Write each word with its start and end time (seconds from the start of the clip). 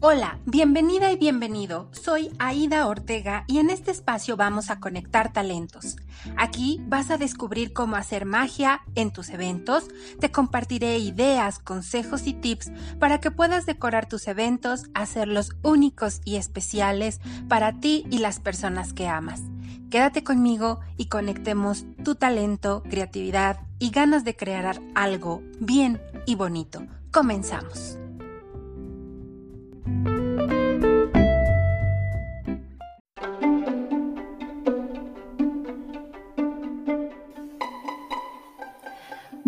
Hola, 0.00 0.38
bienvenida 0.46 1.10
y 1.10 1.16
bienvenido. 1.16 1.88
Soy 1.90 2.30
Aida 2.38 2.86
Ortega 2.86 3.42
y 3.48 3.58
en 3.58 3.68
este 3.68 3.90
espacio 3.90 4.36
vamos 4.36 4.70
a 4.70 4.78
conectar 4.78 5.32
talentos. 5.32 5.96
Aquí 6.36 6.80
vas 6.86 7.10
a 7.10 7.18
descubrir 7.18 7.72
cómo 7.72 7.96
hacer 7.96 8.24
magia 8.24 8.82
en 8.94 9.12
tus 9.12 9.28
eventos. 9.30 9.88
Te 10.20 10.30
compartiré 10.30 10.98
ideas, 10.98 11.58
consejos 11.58 12.28
y 12.28 12.34
tips 12.34 12.70
para 13.00 13.18
que 13.18 13.32
puedas 13.32 13.66
decorar 13.66 14.08
tus 14.08 14.28
eventos, 14.28 14.84
hacerlos 14.94 15.56
únicos 15.64 16.20
y 16.24 16.36
especiales 16.36 17.20
para 17.48 17.80
ti 17.80 18.06
y 18.08 18.18
las 18.18 18.38
personas 18.38 18.92
que 18.92 19.08
amas. 19.08 19.42
Quédate 19.90 20.22
conmigo 20.22 20.78
y 20.96 21.06
conectemos 21.06 21.86
tu 22.04 22.14
talento, 22.14 22.84
creatividad 22.88 23.62
y 23.80 23.90
ganas 23.90 24.22
de 24.22 24.36
crear 24.36 24.80
algo 24.94 25.42
bien 25.58 26.00
y 26.24 26.36
bonito. 26.36 26.86
Comenzamos. 27.10 27.98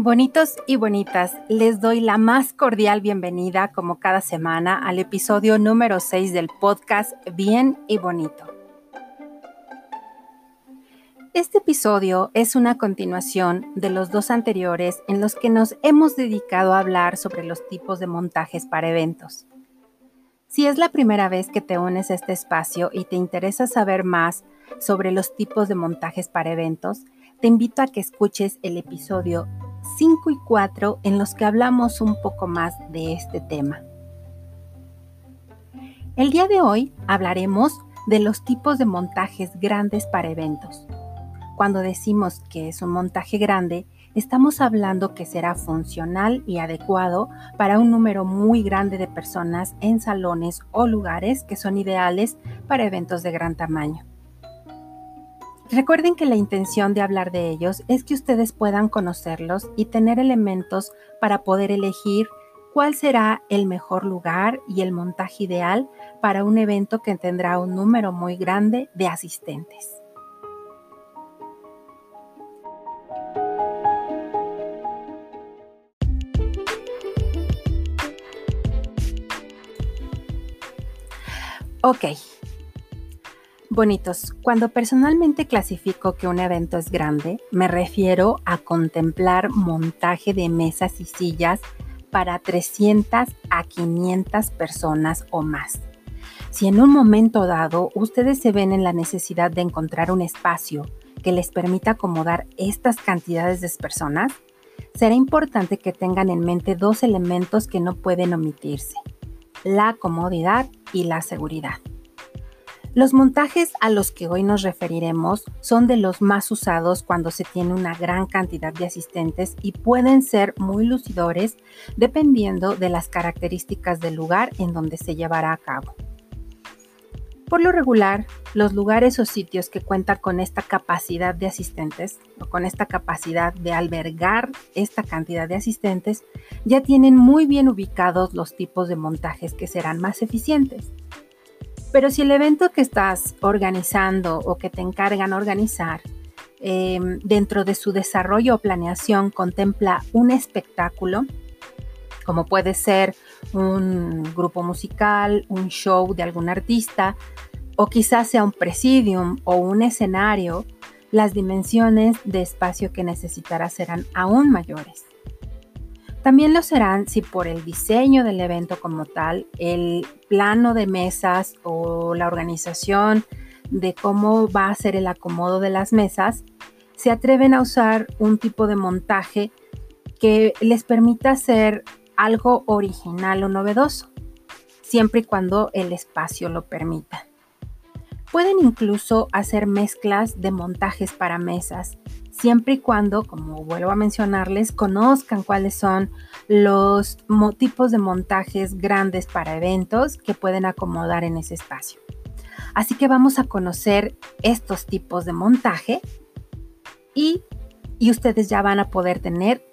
Bonitos 0.03 0.57
y 0.67 0.77
bonitas, 0.77 1.37
les 1.51 1.83
doy 1.83 2.01
la 2.01 2.17
más 2.17 2.55
cordial 2.55 3.03
bienvenida 3.03 3.71
como 3.71 4.01
cada 4.01 4.23
semana 4.23 4.79
al 4.79 4.99
episodio 4.99 5.59
número 5.59 6.01
6 6.01 6.33
del 6.33 6.49
podcast 6.59 7.13
Bien 7.35 7.79
y 7.87 7.99
Bonito. 7.99 8.47
Este 11.35 11.59
episodio 11.59 12.31
es 12.33 12.57
una 12.57 12.79
continuación 12.79 13.67
de 13.75 13.91
los 13.91 14.11
dos 14.11 14.31
anteriores 14.31 15.03
en 15.07 15.21
los 15.21 15.35
que 15.35 15.51
nos 15.51 15.77
hemos 15.83 16.17
dedicado 16.17 16.73
a 16.73 16.79
hablar 16.79 17.19
sobre 17.19 17.45
los 17.45 17.69
tipos 17.69 17.99
de 17.99 18.07
montajes 18.07 18.65
para 18.65 18.89
eventos. 18.89 19.47
Si 20.49 20.67
es 20.67 20.79
la 20.79 20.89
primera 20.89 21.29
vez 21.29 21.51
que 21.51 21.61
te 21.61 21.77
unes 21.77 22.11
a 22.11 22.15
este 22.15 22.33
espacio 22.33 22.89
y 22.91 23.05
te 23.05 23.17
interesa 23.17 23.67
saber 23.67 24.05
más 24.05 24.45
sobre 24.79 25.13
los 25.13 25.37
tipos 25.37 25.69
de 25.69 25.75
montajes 25.75 26.29
para 26.31 26.53
eventos, 26.53 27.05
te 27.43 27.49
invito 27.49 27.83
a 27.83 27.87
que 27.87 28.01
escuches 28.01 28.59
el 28.63 28.79
episodio 28.79 29.47
5 29.99 30.31
y 30.31 30.39
4 30.47 31.01
en 31.03 31.19
los 31.19 31.35
que 31.35 31.45
hablamos 31.45 32.01
un 32.01 32.17
poco 32.23 32.47
más 32.47 32.75
de 32.91 33.13
este 33.13 33.41
tema. 33.41 33.83
El 36.17 36.31
día 36.31 36.49
de 36.49 36.61
hoy 36.61 36.93
hablaremos 37.07 37.79
de 38.07 38.19
los 38.19 38.45
tipos 38.45 38.79
de 38.79 38.85
montajes 38.85 39.53
grandes 39.61 40.07
para 40.07 40.31
eventos. 40.31 40.87
Cuando 41.57 41.81
decimos 41.81 42.43
que 42.51 42.69
es 42.69 42.83
un 42.83 42.91
montaje 42.91 43.39
grande, 43.39 43.87
estamos 44.15 44.61
hablando 44.61 45.15
que 45.15 45.27
será 45.27 45.55
funcional 45.55 46.43
y 46.47 46.59
adecuado 46.59 47.29
para 47.57 47.79
un 47.79 47.91
número 47.91 48.25
muy 48.25 48.63
grande 48.63 48.99
de 48.99 49.07
personas 49.07 49.77
en 49.81 50.01
salones 50.01 50.61
o 50.73 50.87
lugares 50.87 51.45
que 51.45 51.57
son 51.57 51.79
ideales 51.79 52.37
para 52.67 52.85
eventos 52.85 53.23
de 53.23 53.31
gran 53.31 53.55
tamaño. 53.55 54.10
Recuerden 55.73 56.17
que 56.17 56.27
la 56.27 56.35
intención 56.35 56.95
de 56.95 57.01
hablar 57.01 57.31
de 57.31 57.49
ellos 57.49 57.85
es 57.87 58.03
que 58.03 58.15
ustedes 58.15 58.53
puedan 58.53 58.89
conocerlos 58.89 59.71
y 59.77 59.85
tener 59.85 60.19
elementos 60.19 60.91
para 61.21 61.45
poder 61.45 61.71
elegir 61.71 62.27
cuál 62.75 62.97
será 62.97 63.45
el 63.49 63.67
mejor 63.67 64.05
lugar 64.05 64.61
y 64.67 64.81
el 64.81 64.91
montaje 64.91 65.45
ideal 65.45 65.89
para 66.21 66.43
un 66.43 66.59
evento 66.59 67.03
que 67.03 67.17
tendrá 67.17 67.61
un 67.61 67.77
número 67.77 68.11
muy 68.11 68.37
grande 68.37 68.91
de 68.95 69.07
asistentes. 69.07 69.97
Ok, 81.83 82.05
Bonitos, 83.73 84.35
cuando 84.43 84.71
personalmente 84.71 85.47
clasifico 85.47 86.17
que 86.17 86.27
un 86.27 86.41
evento 86.41 86.77
es 86.77 86.91
grande, 86.91 87.39
me 87.53 87.69
refiero 87.69 88.41
a 88.45 88.59
contemplar 88.59 89.49
montaje 89.51 90.35
de 90.35 90.49
mesas 90.49 91.01
y 91.01 91.05
sillas 91.05 91.61
para 92.11 92.41
300 92.41 93.29
a 93.49 93.63
500 93.63 94.51
personas 94.51 95.25
o 95.31 95.43
más. 95.43 95.83
Si 96.51 96.67
en 96.67 96.81
un 96.81 96.91
momento 96.91 97.47
dado 97.47 97.91
ustedes 97.95 98.41
se 98.41 98.51
ven 98.51 98.73
en 98.73 98.83
la 98.83 98.93
necesidad 98.93 99.53
de 99.53 99.61
encontrar 99.61 100.11
un 100.11 100.21
espacio 100.21 100.83
que 101.23 101.31
les 101.31 101.53
permita 101.53 101.93
acomodar 101.93 102.49
estas 102.57 102.97
cantidades 102.97 103.61
de 103.61 103.71
personas, 103.81 104.33
será 104.97 105.15
importante 105.15 105.79
que 105.79 105.93
tengan 105.93 106.29
en 106.29 106.41
mente 106.41 106.75
dos 106.75 107.05
elementos 107.05 107.69
que 107.69 107.79
no 107.79 107.95
pueden 107.95 108.35
omitirse, 108.35 108.97
la 109.63 109.95
comodidad 109.95 110.69
y 110.93 111.05
la 111.05 111.23
seguridad. 111.23 111.75
Los 112.93 113.15
montajes 113.15 113.73
a 113.81 113.89
los 113.89 114.11
que 114.11 114.27
hoy 114.27 114.43
nos 114.43 114.63
referiremos 114.63 115.45
son 115.61 115.87
de 115.87 115.97
los 115.97 116.21
más 116.21 116.51
usados 116.51 117.05
cuando 117.05 117.31
se 117.31 117.45
tiene 117.45 117.73
una 117.73 117.95
gran 117.95 118.27
cantidad 118.27 118.73
de 118.73 118.87
asistentes 118.87 119.55
y 119.63 119.71
pueden 119.71 120.23
ser 120.23 120.55
muy 120.59 120.85
lucidores 120.85 121.57
dependiendo 121.97 122.75
de 122.75 122.89
las 122.89 123.07
características 123.07 124.01
del 124.01 124.15
lugar 124.17 124.51
en 124.59 124.73
donde 124.73 124.97
se 124.97 125.15
llevará 125.15 125.53
a 125.53 125.57
cabo. 125.57 125.95
Por 127.49 127.63
lo 127.63 127.71
regular, 127.71 128.27
los 128.55 128.73
lugares 128.73 129.21
o 129.21 129.25
sitios 129.25 129.71
que 129.71 129.81
cuentan 129.81 130.19
con 130.19 130.41
esta 130.41 130.63
capacidad 130.63 131.33
de 131.33 131.47
asistentes 131.47 132.19
o 132.41 132.47
con 132.47 132.65
esta 132.65 132.87
capacidad 132.87 133.55
de 133.55 133.73
albergar 133.73 134.51
esta 134.75 135.05
cantidad 135.05 135.49
de 135.49 135.55
asistentes 135.55 136.25
ya 136.65 136.81
tienen 136.81 137.17
muy 137.17 137.47
bien 137.47 137.69
ubicados 137.69 138.35
los 138.35 138.57
tipos 138.57 138.89
de 138.89 138.97
montajes 138.97 139.55
que 139.55 139.69
serán 139.69 140.01
más 140.01 140.23
eficientes. 140.23 140.93
Pero 141.93 142.11
si 142.11 142.23
el 142.23 142.31
evento 142.31 142.71
que 142.71 142.83
estás 142.83 143.35
organizando 143.41 144.39
o 144.39 144.57
que 144.57 144.71
te 144.71 144.81
encargan 144.81 145.33
organizar 145.33 146.01
em, 146.61 147.19
dentro 147.21 147.65
de 147.65 147.75
su 147.75 147.93
desarrollo 147.93 148.55
o 148.55 148.59
planeación 148.59 149.31
contempla 149.31 150.05
un 150.13 150.31
espectáculo, 150.31 151.25
como 152.25 152.47
puede 152.47 152.75
ser 152.75 153.17
un 153.53 154.23
grupo 154.35 154.63
musical, 154.63 155.47
un 155.49 155.69
show 155.69 156.15
de 156.15 156.23
algún 156.23 156.49
artista, 156.49 157.17
o 157.77 157.87
quizás 157.87 158.29
sea 158.29 158.45
un 158.45 158.53
presidium 158.53 159.39
o 159.45 159.57
un 159.57 159.83
escenario, 159.83 160.67
las 161.11 161.35
dimensiones 161.35 162.19
de 162.25 162.43
espacio 162.43 162.93
que 162.93 163.03
necesitarás 163.03 163.73
serán 163.73 164.07
aún 164.15 164.51
mayores. 164.51 165.10
También 166.23 166.53
lo 166.53 166.63
serán 166.63 167.09
si 167.09 167.23
por 167.23 167.47
el 167.47 167.65
diseño 167.65 168.25
del 168.25 168.41
evento 168.41 168.79
como 168.79 169.07
tal, 169.07 169.47
el 169.59 170.07
plano 170.29 170.75
de 170.75 170.87
mesas 170.87 171.55
o 171.63 172.15
la 172.15 172.27
organización 172.27 173.25
de 173.71 173.95
cómo 173.95 174.49
va 174.49 174.69
a 174.69 174.75
ser 174.75 174.97
el 174.97 175.07
acomodo 175.07 175.61
de 175.61 175.71
las 175.71 175.93
mesas, 175.93 176.45
se 176.97 177.11
atreven 177.11 177.55
a 177.55 177.63
usar 177.63 178.07
un 178.19 178.37
tipo 178.37 178.67
de 178.67 178.77
montaje 178.77 179.51
que 180.21 180.53
les 180.61 180.85
permita 180.85 181.31
hacer 181.31 181.85
algo 182.17 182.65
original 182.67 183.43
o 183.43 183.49
novedoso, 183.49 184.11
siempre 184.83 185.21
y 185.21 185.25
cuando 185.25 185.71
el 185.73 185.93
espacio 185.95 186.51
lo 186.51 186.67
permita. 186.67 187.27
Pueden 188.31 188.59
incluso 188.61 189.29
hacer 189.33 189.67
mezclas 189.67 190.41
de 190.41 190.51
montajes 190.51 191.13
para 191.13 191.39
mesas 191.39 191.99
siempre 192.41 192.75
y 192.75 192.79
cuando, 192.79 193.25
como 193.25 193.65
vuelvo 193.65 193.91
a 193.91 193.97
mencionarles, 193.97 194.73
conozcan 194.73 195.43
cuáles 195.43 195.75
son 195.75 196.11
los 196.49 197.19
tipos 197.59 197.91
de 197.91 197.99
montajes 197.99 198.77
grandes 198.77 199.27
para 199.27 199.57
eventos 199.57 200.17
que 200.17 200.35
pueden 200.35 200.65
acomodar 200.65 201.25
en 201.25 201.37
ese 201.37 201.55
espacio. 201.55 202.01
Así 202.75 202.95
que 202.95 203.09
vamos 203.09 203.39
a 203.39 203.45
conocer 203.45 204.17
estos 204.43 204.87
tipos 204.87 205.25
de 205.25 205.33
montaje 205.33 206.01
y, 207.15 207.43
y 207.99 208.11
ustedes 208.11 208.49
ya 208.49 208.63
van 208.63 208.81
a 208.81 208.91
poder 208.91 209.21
tener 209.21 209.65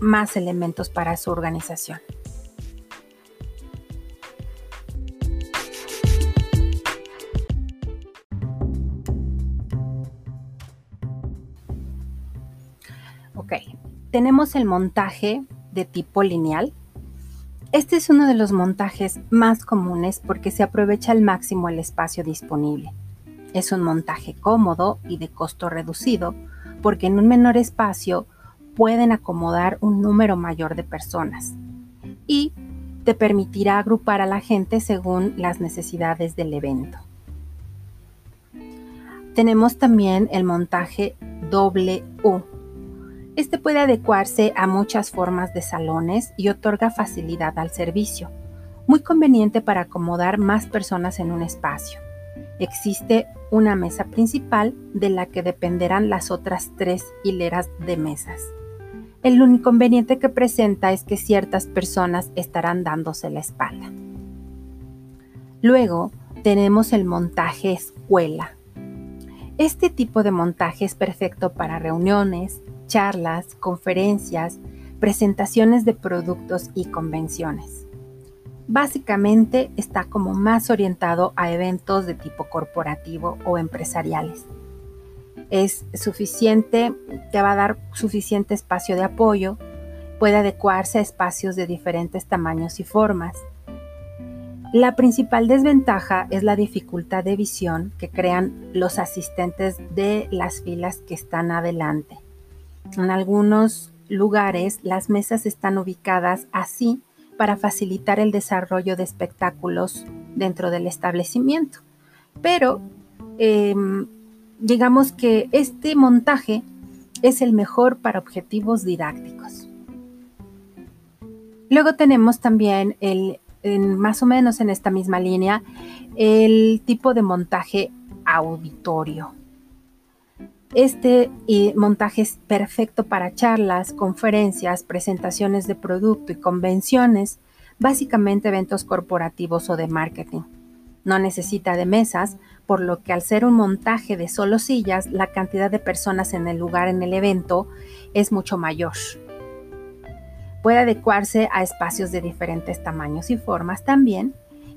más 0.00 0.36
elementos 0.36 0.90
para 0.90 1.16
su 1.16 1.30
organización. 1.30 2.00
Ok, 13.50 13.62
tenemos 14.10 14.54
el 14.56 14.66
montaje 14.66 15.42
de 15.72 15.86
tipo 15.86 16.22
lineal. 16.22 16.74
Este 17.72 17.96
es 17.96 18.10
uno 18.10 18.26
de 18.26 18.34
los 18.34 18.52
montajes 18.52 19.20
más 19.30 19.64
comunes 19.64 20.20
porque 20.26 20.50
se 20.50 20.62
aprovecha 20.62 21.12
al 21.12 21.22
máximo 21.22 21.70
el 21.70 21.78
espacio 21.78 22.22
disponible. 22.24 22.92
Es 23.54 23.72
un 23.72 23.82
montaje 23.82 24.34
cómodo 24.34 24.98
y 25.08 25.16
de 25.16 25.28
costo 25.28 25.70
reducido 25.70 26.34
porque 26.82 27.06
en 27.06 27.18
un 27.18 27.26
menor 27.26 27.56
espacio 27.56 28.26
pueden 28.76 29.12
acomodar 29.12 29.78
un 29.80 30.02
número 30.02 30.36
mayor 30.36 30.74
de 30.74 30.84
personas 30.84 31.54
y 32.26 32.52
te 33.04 33.14
permitirá 33.14 33.78
agrupar 33.78 34.20
a 34.20 34.26
la 34.26 34.40
gente 34.40 34.78
según 34.80 35.32
las 35.38 35.58
necesidades 35.58 36.36
del 36.36 36.52
evento. 36.52 36.98
Tenemos 39.34 39.78
también 39.78 40.28
el 40.32 40.44
montaje 40.44 41.16
doble 41.50 42.04
U 42.22 42.42
este 43.38 43.56
puede 43.56 43.78
adecuarse 43.78 44.52
a 44.56 44.66
muchas 44.66 45.12
formas 45.12 45.54
de 45.54 45.62
salones 45.62 46.32
y 46.36 46.48
otorga 46.48 46.90
facilidad 46.90 47.56
al 47.56 47.70
servicio. 47.70 48.30
muy 48.88 49.00
conveniente 49.00 49.60
para 49.60 49.82
acomodar 49.82 50.38
más 50.38 50.66
personas 50.66 51.20
en 51.20 51.30
un 51.30 51.42
espacio. 51.42 52.00
Existe 52.58 53.26
una 53.50 53.76
mesa 53.76 54.06
principal 54.06 54.74
de 54.92 55.10
la 55.10 55.26
que 55.26 55.42
dependerán 55.42 56.08
las 56.08 56.30
otras 56.32 56.72
tres 56.76 57.04
hileras 57.22 57.68
de 57.86 57.96
mesas. 57.96 58.40
El 59.22 59.34
inconveniente 59.34 60.18
que 60.18 60.30
presenta 60.30 60.90
es 60.90 61.04
que 61.04 61.16
ciertas 61.16 61.66
personas 61.66 62.32
estarán 62.34 62.82
dándose 62.82 63.30
la 63.30 63.40
espalda. 63.40 63.92
Luego 65.60 66.10
tenemos 66.42 66.92
el 66.92 67.04
montaje 67.04 67.72
escuela. 67.72 68.56
Este 69.58 69.90
tipo 69.90 70.22
de 70.22 70.30
montaje 70.32 70.86
es 70.86 70.94
perfecto 70.94 71.52
para 71.52 71.78
reuniones, 71.78 72.62
charlas, 72.88 73.54
conferencias, 73.54 74.58
presentaciones 74.98 75.84
de 75.84 75.94
productos 75.94 76.70
y 76.74 76.86
convenciones. 76.86 77.86
Básicamente 78.66 79.70
está 79.76 80.04
como 80.04 80.34
más 80.34 80.68
orientado 80.68 81.32
a 81.36 81.52
eventos 81.52 82.04
de 82.06 82.14
tipo 82.14 82.48
corporativo 82.50 83.38
o 83.46 83.56
empresariales. 83.56 84.44
Es 85.50 85.86
suficiente, 85.94 86.92
te 87.32 87.40
va 87.40 87.52
a 87.52 87.56
dar 87.56 87.78
suficiente 87.92 88.54
espacio 88.54 88.96
de 88.96 89.04
apoyo, 89.04 89.56
puede 90.18 90.36
adecuarse 90.36 90.98
a 90.98 91.02
espacios 91.02 91.56
de 91.56 91.66
diferentes 91.66 92.26
tamaños 92.26 92.80
y 92.80 92.84
formas. 92.84 93.36
La 94.74 94.96
principal 94.96 95.48
desventaja 95.48 96.26
es 96.30 96.42
la 96.42 96.54
dificultad 96.54 97.24
de 97.24 97.36
visión 97.36 97.94
que 97.96 98.10
crean 98.10 98.68
los 98.74 98.98
asistentes 98.98 99.78
de 99.94 100.28
las 100.30 100.60
filas 100.60 100.98
que 100.98 101.14
están 101.14 101.50
adelante. 101.50 102.18
En 102.96 103.10
algunos 103.10 103.92
lugares 104.08 104.80
las 104.82 105.10
mesas 105.10 105.46
están 105.46 105.78
ubicadas 105.78 106.46
así 106.52 107.02
para 107.36 107.56
facilitar 107.56 108.18
el 108.18 108.32
desarrollo 108.32 108.96
de 108.96 109.04
espectáculos 109.04 110.04
dentro 110.34 110.70
del 110.70 110.86
establecimiento. 110.86 111.80
Pero 112.42 112.80
em, 113.38 114.06
digamos 114.58 115.12
que 115.12 115.48
este 115.52 115.94
montaje 115.94 116.62
es 117.22 117.42
el 117.42 117.52
mejor 117.52 117.98
para 117.98 118.18
objetivos 118.18 118.84
didácticos. 118.84 119.68
Luego 121.70 121.94
tenemos 121.94 122.40
también 122.40 122.96
el, 123.00 123.40
más 123.96 124.22
o 124.22 124.26
menos 124.26 124.60
en 124.60 124.70
esta 124.70 124.90
misma 124.90 125.20
línea, 125.20 125.62
el 126.16 126.80
tipo 126.84 127.14
de 127.14 127.22
montaje 127.22 127.90
auditorio. 128.24 129.37
Este 130.74 131.30
montaje 131.76 132.20
es 132.20 132.38
perfecto 132.46 133.06
para 133.06 133.34
charlas, 133.34 133.94
conferencias, 133.94 134.82
presentaciones 134.82 135.66
de 135.66 135.74
producto 135.74 136.32
y 136.32 136.36
convenciones, 136.36 137.38
básicamente 137.78 138.48
eventos 138.48 138.84
corporativos 138.84 139.70
o 139.70 139.76
de 139.76 139.88
marketing. 139.88 140.42
No 141.04 141.18
necesita 141.18 141.74
de 141.74 141.86
mesas, 141.86 142.36
por 142.66 142.80
lo 142.80 143.02
que 143.02 143.14
al 143.14 143.22
ser 143.22 143.46
un 143.46 143.54
montaje 143.54 144.18
de 144.18 144.28
solo 144.28 144.58
sillas, 144.58 145.06
la 145.06 145.28
cantidad 145.28 145.70
de 145.70 145.78
personas 145.78 146.34
en 146.34 146.46
el 146.48 146.58
lugar 146.58 146.88
en 146.88 147.02
el 147.02 147.14
evento 147.14 147.66
es 148.12 148.30
mucho 148.30 148.58
mayor. 148.58 148.92
Puede 150.62 150.80
adecuarse 150.80 151.48
a 151.50 151.62
espacios 151.62 152.12
de 152.12 152.20
diferentes 152.20 152.82
tamaños 152.82 153.30
y 153.30 153.38
formas 153.38 153.84
también, 153.84 154.34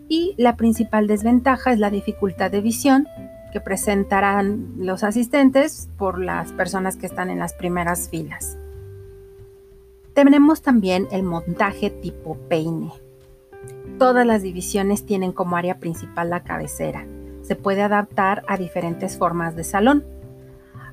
y 0.08 0.36
la 0.38 0.56
principal 0.56 1.08
desventaja 1.08 1.74
es 1.74 1.80
la 1.80 1.90
dificultad 1.90 2.50
de 2.50 2.62
visión, 2.62 3.08
que 3.52 3.62
presentarán 3.62 4.74
los 4.78 5.04
asistentes 5.04 5.90
por 5.98 6.20
las 6.20 6.52
personas 6.54 6.98
que 6.98 7.06
están 7.06 7.30
en 7.30 7.40
las 7.40 7.54
primeras 7.54 8.10
filas. 8.10 8.58
Tenemos 10.14 10.62
también 10.62 11.08
el 11.12 11.24
montaje 11.24 11.90
tipo 11.90 12.36
peine. 12.50 12.92
Todas 13.98 14.26
las 14.26 14.42
divisiones 14.42 15.06
tienen 15.06 15.32
como 15.32 15.56
área 15.56 15.80
principal 15.80 16.30
la 16.30 16.44
cabecera. 16.44 17.06
Se 17.44 17.56
puede 17.56 17.82
adaptar 17.82 18.44
a 18.48 18.58
diferentes 18.58 19.18
formas 19.18 19.56
de 19.56 19.64
salón. 19.64 20.04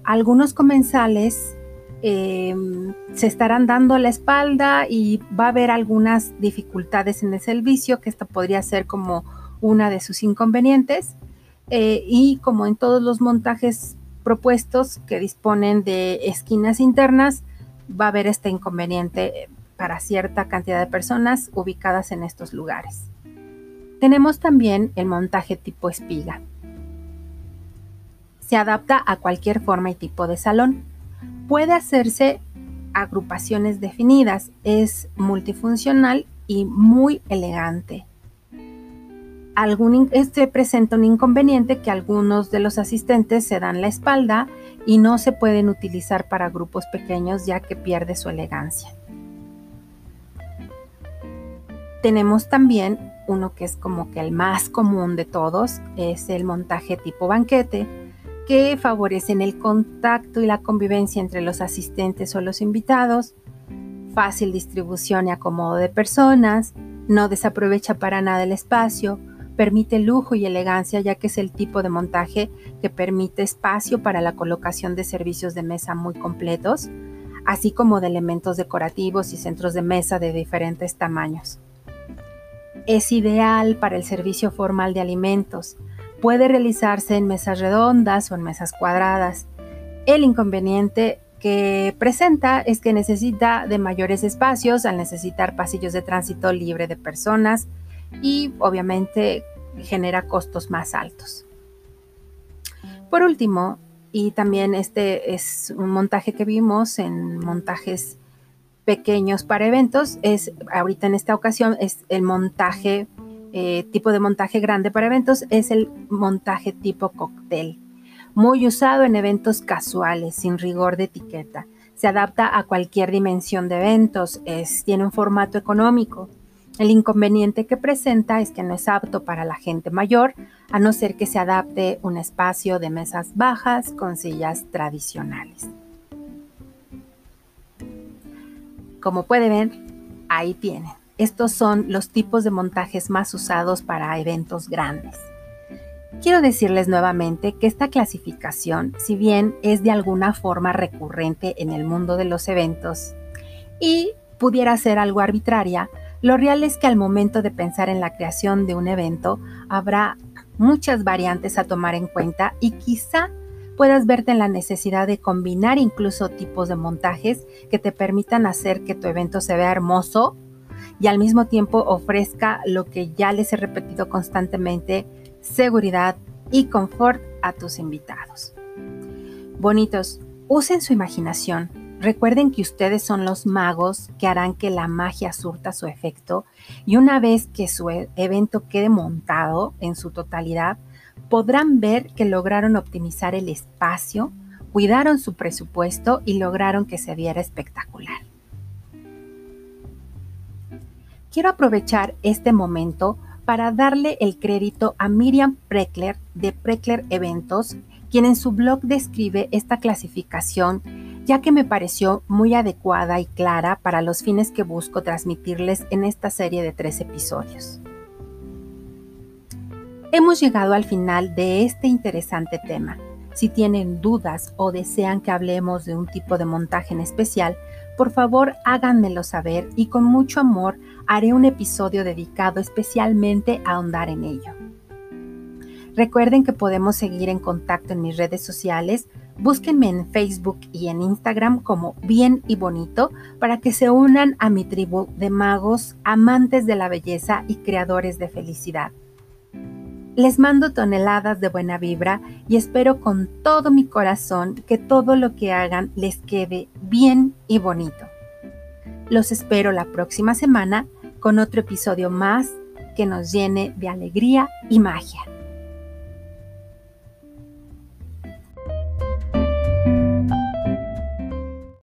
Algunos 0.05 0.55
comensales 0.55 1.57
em, 2.03 2.95
se 3.13 3.27
estarán 3.27 3.67
dando 3.67 3.99
la 3.99 4.09
espalda 4.09 4.87
y 4.89 5.21
va 5.39 5.47
a 5.47 5.49
haber 5.49 5.71
algunas 5.71 6.39
dificultades 6.41 7.23
en 7.23 7.35
el 7.35 7.41
servicio, 7.41 8.01
que 8.01 8.11
esto 8.11 8.27
podría 8.27 8.63
ser 8.63 8.87
como 8.87 9.25
una 9.61 9.91
de 9.91 10.01
sus 10.01 10.23
inconvenientes. 10.23 11.17
Eh, 11.71 12.05
y 12.07 12.39
como 12.39 12.67
en 12.67 12.77
todos 12.77 13.03
los 13.03 13.21
montajes 13.21 13.97
propuestos 14.25 15.01
que 15.07 15.21
disponen 15.21 15.85
de 15.85 16.21
esquinas 16.25 16.81
internas, 16.81 17.43
va 17.89 18.07
a 18.07 18.09
haber 18.09 18.27
este 18.27 18.49
inconveniente 18.49 19.49
para 19.77 20.01
cierta 20.01 20.49
cantidad 20.49 20.81
de 20.81 20.91
personas 20.91 21.51
ubicadas 21.55 22.13
en 22.13 22.23
estos 22.23 22.53
lugares. 22.53 23.11
Tenemos 24.01 24.39
también 24.39 24.93
el 24.97 25.07
montaje 25.07 25.57
tipo 25.57 25.89
espiga. 25.89 26.41
Se 28.41 28.57
adapta 28.57 29.03
a 29.07 29.17
cualquier 29.17 29.61
forma 29.61 29.91
y 29.91 29.95
tipo 29.95 30.27
de 30.27 30.37
salón. 30.37 30.85
Puede 31.49 31.73
hacerse 31.73 32.41
agrupaciones 32.95 33.81
definidas, 33.81 34.51
es 34.65 35.09
multifuncional 35.17 36.27
y 36.47 36.65
muy 36.65 37.21
elegante 37.29 38.08
este 40.13 40.47
presenta 40.47 40.97
un 40.97 41.05
inconveniente 41.05 41.79
que 41.79 41.91
algunos 41.91 42.51
de 42.51 42.61
los 42.61 42.79
asistentes 42.79 43.45
se 43.45 43.59
dan 43.59 43.81
la 43.81 43.89
espalda 43.89 44.47
y 44.87 44.99
no 44.99 45.19
se 45.19 45.33
pueden 45.33 45.69
utilizar 45.69 46.29
para 46.29 46.49
grupos 46.49 46.85
pequeños 46.93 47.45
ya 47.45 47.61
que 47.61 47.75
pierde 47.75 48.15
su 48.15 48.29
elegancia. 48.29 48.91
Tenemos 52.03 52.49
también 52.49 52.99
uno 53.27 53.55
que 53.55 53.65
es 53.65 53.77
como 53.77 54.11
que 54.13 54.21
el 54.21 54.31
más 54.31 54.69
común 54.69 55.17
de 55.17 55.25
todos, 55.25 55.81
es 55.97 56.29
el 56.29 56.45
montaje 56.45 56.97
tipo 56.97 57.27
banquete, 57.27 57.87
que 58.47 58.77
favorecen 58.77 59.43
el 59.43 59.59
contacto 59.59 60.41
y 60.41 60.47
la 60.47 60.59
convivencia 60.59 61.21
entre 61.21 61.41
los 61.41 61.61
asistentes 61.61 62.35
o 62.37 62.41
los 62.41 62.61
invitados, 62.63 63.35
fácil 64.15 64.53
distribución 64.53 65.27
y 65.27 65.33
acomodo 65.33 65.75
de 65.75 65.89
personas, 65.89 66.75
no 67.09 67.29
desaprovecha 67.29 67.95
para 67.95 68.23
nada 68.23 68.45
el 68.45 68.53
espacio, 68.53 69.19
permite 69.59 69.99
lujo 69.99 70.37
y 70.37 70.47
elegancia 70.47 71.01
ya 71.01 71.17
que 71.17 71.27
es 71.27 71.37
el 71.37 71.51
tipo 71.51 71.83
de 71.83 71.89
montaje 71.89 72.49
que 72.81 72.91
permite 72.91 73.43
espacio 73.43 74.05
para 74.05 74.21
la 74.21 74.37
colocación 74.37 74.95
de 74.95 75.03
servicios 75.03 75.53
de 75.53 75.65
mesa 75.65 75.97
muy 75.97 76.15
completos, 76.15 76.89
así 77.45 77.73
como 77.73 78.01
de 78.01 78.07
elementos 78.07 78.57
decorativos 78.57 79.33
y 79.33 79.37
centros 79.37 79.75
de 79.75 79.83
mesa 79.83 80.21
de 80.21 80.33
diferentes 80.33 80.95
tamaños. 80.95 81.59
Es 82.87 83.11
ideal 83.11 83.75
para 83.75 83.97
el 83.97 84.05
servicio 84.05 84.53
formal 84.53 84.95
de 84.95 85.01
alimentos. 85.01 85.77
Puede 86.23 86.47
realizarse 86.47 87.17
en 87.17 87.27
mesas 87.27 87.59
redondas 87.59 88.31
o 88.31 88.37
en 88.37 88.45
mesas 88.45 88.73
cuadradas. 88.79 89.49
El 90.07 90.23
inconveniente 90.23 91.19
que 91.41 91.97
presenta 91.99 92.61
es 92.61 92.81
que 92.81 92.93
necesita 92.93 93.67
de 93.67 93.79
mayores 93.79 94.23
espacios 94.23 94.87
al 94.87 94.97
necesitar 94.97 95.57
pasillos 95.57 95.93
de 95.93 96.03
tránsito 96.03 96.53
libre 96.53 96.87
de 96.87 96.97
personas, 96.97 97.67
y 98.23 98.53
obviamente 98.59 99.45
genera 99.79 100.27
costos 100.27 100.71
más 100.71 100.95
altos. 100.95 101.47
Por 103.11 103.23
último, 103.23 103.79
y 104.13 104.33
también 104.33 104.75
este 104.75 105.35
es 105.35 105.73
un 105.77 105.91
montaje 105.91 106.33
que 106.33 106.45
vimos 106.45 106.99
en 106.99 107.39
montajes 107.39 108.19
pequeños 108.85 109.45
para 109.45 109.67
eventos, 109.67 110.19
es 110.23 110.53
ahorita 110.73 111.07
en 111.07 111.15
esta 111.15 111.35
ocasión 111.35 111.77
es 111.81 112.05
el 112.09 112.23
montaje, 112.23 113.07
eh, 113.53 113.85
tipo 113.93 114.13
de 114.13 114.21
montaje 114.21 114.61
grande 114.61 114.91
para 114.91 115.07
eventos, 115.07 115.45
es 115.51 115.71
el 115.71 115.91
montaje 116.09 116.73
tipo 116.73 117.11
cóctel, 117.11 117.79
muy 118.35 118.67
usado 118.67 119.05
en 119.05 119.17
eventos 119.17 119.61
casuales, 119.61 120.35
sin 120.35 120.59
rigor 120.59 120.97
de 120.97 121.05
etiqueta. 121.05 121.67
Se 121.95 122.07
adapta 122.07 122.57
a 122.57 122.63
cualquier 122.63 123.11
dimensión 123.11 123.69
de 123.69 123.77
eventos, 123.77 124.41
es, 124.45 124.85
tiene 124.85 125.05
un 125.05 125.13
formato 125.13 125.59
económico, 125.59 126.31
el 126.79 126.91
inconveniente 126.91 127.67
que 127.67 127.77
presenta 127.77 128.41
es 128.41 128.51
que 128.51 128.63
no 128.63 128.75
es 128.75 128.89
apto 128.89 129.25
para 129.25 129.45
la 129.45 129.57
gente 129.57 129.91
mayor, 129.91 130.35
a 130.71 130.79
no 130.79 130.93
ser 130.93 131.17
que 131.17 131.27
se 131.27 131.39
adapte 131.39 131.99
un 132.03 132.17
espacio 132.17 132.79
de 132.79 132.91
mesas 132.91 133.33
bajas 133.35 133.93
con 133.93 134.17
sillas 134.17 134.65
tradicionales. 134.71 135.69
Como 139.01 139.25
puede 139.25 139.49
ver, 139.49 139.71
ahí 140.29 140.55
tienen. 140.55 140.93
Estos 141.19 141.53
son 141.53 141.87
los 141.89 142.11
tipos 142.11 142.45
de 142.45 142.53
montajes 142.53 143.11
más 143.11 143.35
usados 143.35 143.83
para 143.83 144.19
eventos 144.19 144.69
grandes. 144.69 145.17
Quiero 146.23 146.41
decirles 146.41 146.89
nuevamente 146.89 147.55
que 147.55 147.67
esta 147.67 147.89
clasificación, 147.89 148.95
si 148.99 149.17
bien 149.17 149.55
es 149.63 149.83
de 149.83 149.91
alguna 149.91 150.33
forma 150.33 150.73
recurrente 150.73 151.55
en 151.59 151.71
el 151.71 151.85
mundo 151.85 152.17
de 152.17 152.25
los 152.25 152.49
eventos 152.49 153.15
y 153.81 154.13
pudiera 154.39 154.77
ser 154.77 154.99
algo 154.99 155.21
arbitraria, 155.21 155.91
lo 156.21 156.37
real 156.37 156.65
es 156.65 156.79
que 156.79 156.87
al 156.87 156.97
momento 156.97 157.43
de 157.43 157.51
pensar 157.51 157.89
en 157.89 158.01
la 158.01 158.17
creación 158.17 158.67
de 158.67 158.75
un 158.75 158.89
evento 158.89 159.39
habrá 159.69 160.17
muchas 160.59 161.05
variantes 161.05 161.59
a 161.59 161.65
tomar 161.65 161.95
en 161.95 162.09
cuenta 162.09 162.55
y 162.61 162.73
quizá 162.73 163.31
puedas 163.77 164.07
verte 164.07 164.33
en 164.33 164.41
la 164.41 164.49
necesidad 164.49 165.07
de 165.07 165.19
combinar 165.19 165.79
incluso 165.79 166.29
tipos 166.29 166.69
de 166.69 166.75
montajes 166.75 167.47
que 167.71 167.79
te 167.79 167.93
permitan 167.93 168.47
hacer 168.47 168.83
que 168.83 168.97
tu 168.97 169.07
evento 169.07 169.41
se 169.41 169.57
vea 169.57 169.71
hermoso 169.71 170.37
y 171.01 171.07
al 171.07 171.19
mismo 171.19 171.47
tiempo 171.47 171.79
ofrezca 171.79 172.61
lo 172.67 172.85
que 172.85 173.13
ya 173.13 173.33
les 173.33 173.53
he 173.53 173.57
repetido 173.57 174.09
constantemente, 174.09 175.07
seguridad 175.41 176.17
y 176.51 176.65
confort 176.65 177.23
a 177.43 177.53
tus 177.53 177.79
invitados. 177.79 178.55
Bonitos, 179.61 180.21
usen 180.49 180.81
su 180.81 180.93
imaginación. 180.93 181.71
Recuerden 182.01 182.53
que 182.53 182.63
ustedes 182.63 183.03
son 183.03 183.25
los 183.25 183.45
magos 183.45 184.11
que 184.19 184.29
harán 184.29 184.55
que 184.55 184.71
la 184.71 184.87
magia 184.87 185.33
surta 185.33 185.73
su 185.73 185.87
efecto 185.87 186.45
y 186.87 186.97
una 186.97 187.19
vez 187.19 187.49
que 187.49 187.67
su 187.67 187.91
e-, 187.91 188.09
evento 188.15 188.69
quede 188.69 188.89
montado 188.89 189.75
en 189.81 189.97
su 189.97 190.13
totalidad, 190.13 190.79
podrán 191.29 191.81
ver 191.81 192.13
que 192.15 192.25
lograron 192.25 192.77
optimizar 192.77 193.35
el 193.35 193.49
espacio, 193.49 194.31
cuidaron 194.73 195.19
su 195.19 195.35
presupuesto 195.35 196.23
y 196.25 196.39
lograron 196.39 196.87
que 196.87 196.99
se 196.99 197.17
viera 197.17 197.41
espectacular. 197.41 198.23
Quiero 201.33 201.51
aprovechar 201.51 202.15
este 202.23 202.53
momento 202.53 203.19
para 203.45 203.73
darle 203.73 204.19
el 204.21 204.39
crédito 204.39 204.95
a 204.99 205.09
Miriam 205.09 205.57
Preckler 205.67 206.17
de 206.35 206.53
Preckler 206.53 207.05
Eventos, 207.11 207.77
quien 208.11 208.25
en 208.25 208.37
su 208.37 208.53
blog 208.53 208.81
describe 208.83 209.49
esta 209.53 209.79
clasificación 209.79 210.83
ya 211.29 211.43
que 211.43 211.53
me 211.53 211.63
pareció 211.63 212.23
muy 212.27 212.55
adecuada 212.55 213.21
y 213.21 213.27
clara 213.27 213.79
para 213.83 214.01
los 214.01 214.23
fines 214.23 214.51
que 214.51 214.63
busco 214.63 215.03
transmitirles 215.03 215.87
en 215.91 216.05
esta 216.05 216.31
serie 216.31 216.63
de 216.63 216.73
tres 216.73 217.03
episodios. 217.03 217.83
Hemos 220.11 220.41
llegado 220.41 220.73
al 220.73 220.85
final 220.85 221.35
de 221.35 221.65
este 221.67 221.87
interesante 221.87 222.59
tema. 222.67 222.97
Si 223.35 223.51
tienen 223.51 224.01
dudas 224.01 224.55
o 224.57 224.73
desean 224.73 225.21
que 225.21 225.31
hablemos 225.31 225.85
de 225.85 225.95
un 225.95 226.07
tipo 226.07 226.39
de 226.39 226.47
montaje 226.47 226.95
en 226.95 227.01
especial, 227.01 227.59
por 227.99 228.11
favor 228.11 228.55
háganmelo 228.65 229.23
saber 229.23 229.69
y 229.77 229.89
con 229.89 230.05
mucho 230.05 230.41
amor 230.41 230.79
haré 231.07 231.35
un 231.35 231.45
episodio 231.45 232.05
dedicado 232.05 232.59
especialmente 232.59 233.61
a 233.67 233.73
ahondar 233.73 234.09
en 234.09 234.25
ello. 234.25 234.58
Recuerden 235.99 236.45
que 236.45 236.53
podemos 236.53 236.95
seguir 236.95 237.29
en 237.29 237.41
contacto 237.41 237.93
en 237.93 238.03
mis 238.03 238.17
redes 238.17 238.41
sociales. 238.41 239.09
Búsquenme 239.37 239.89
en 239.89 240.07
Facebook 240.07 240.61
y 240.71 240.87
en 240.87 241.03
Instagram 241.03 241.61
como 241.61 241.97
Bien 242.05 242.41
y 242.47 242.55
Bonito 242.55 243.11
para 243.41 243.59
que 243.59 243.73
se 243.73 243.91
unan 243.91 244.37
a 244.39 244.49
mi 244.49 244.65
tribu 244.65 245.09
de 245.17 245.29
magos, 245.29 245.97
amantes 246.05 246.67
de 246.67 246.77
la 246.77 246.89
belleza 246.89 247.43
y 247.49 247.57
creadores 247.57 248.21
de 248.21 248.29
felicidad. 248.29 248.93
Les 250.15 250.39
mando 250.39 250.73
toneladas 250.73 251.41
de 251.41 251.49
buena 251.49 251.79
vibra 251.79 252.21
y 252.47 252.55
espero 252.55 253.01
con 253.01 253.29
todo 253.43 253.73
mi 253.73 253.85
corazón 253.85 254.55
que 254.55 254.79
todo 254.79 255.17
lo 255.17 255.35
que 255.35 255.53
hagan 255.53 255.91
les 255.97 256.19
quede 256.19 256.69
bien 256.81 257.35
y 257.49 257.59
bonito. 257.59 258.07
Los 259.11 259.33
espero 259.33 259.73
la 259.73 259.87
próxima 259.87 260.37
semana 260.37 260.87
con 261.19 261.41
otro 261.41 261.63
episodio 261.63 262.09
más 262.09 262.53
que 262.97 263.05
nos 263.05 263.33
llene 263.33 263.75
de 263.77 263.89
alegría 263.89 264.49
y 264.71 264.79
magia. 264.79 265.23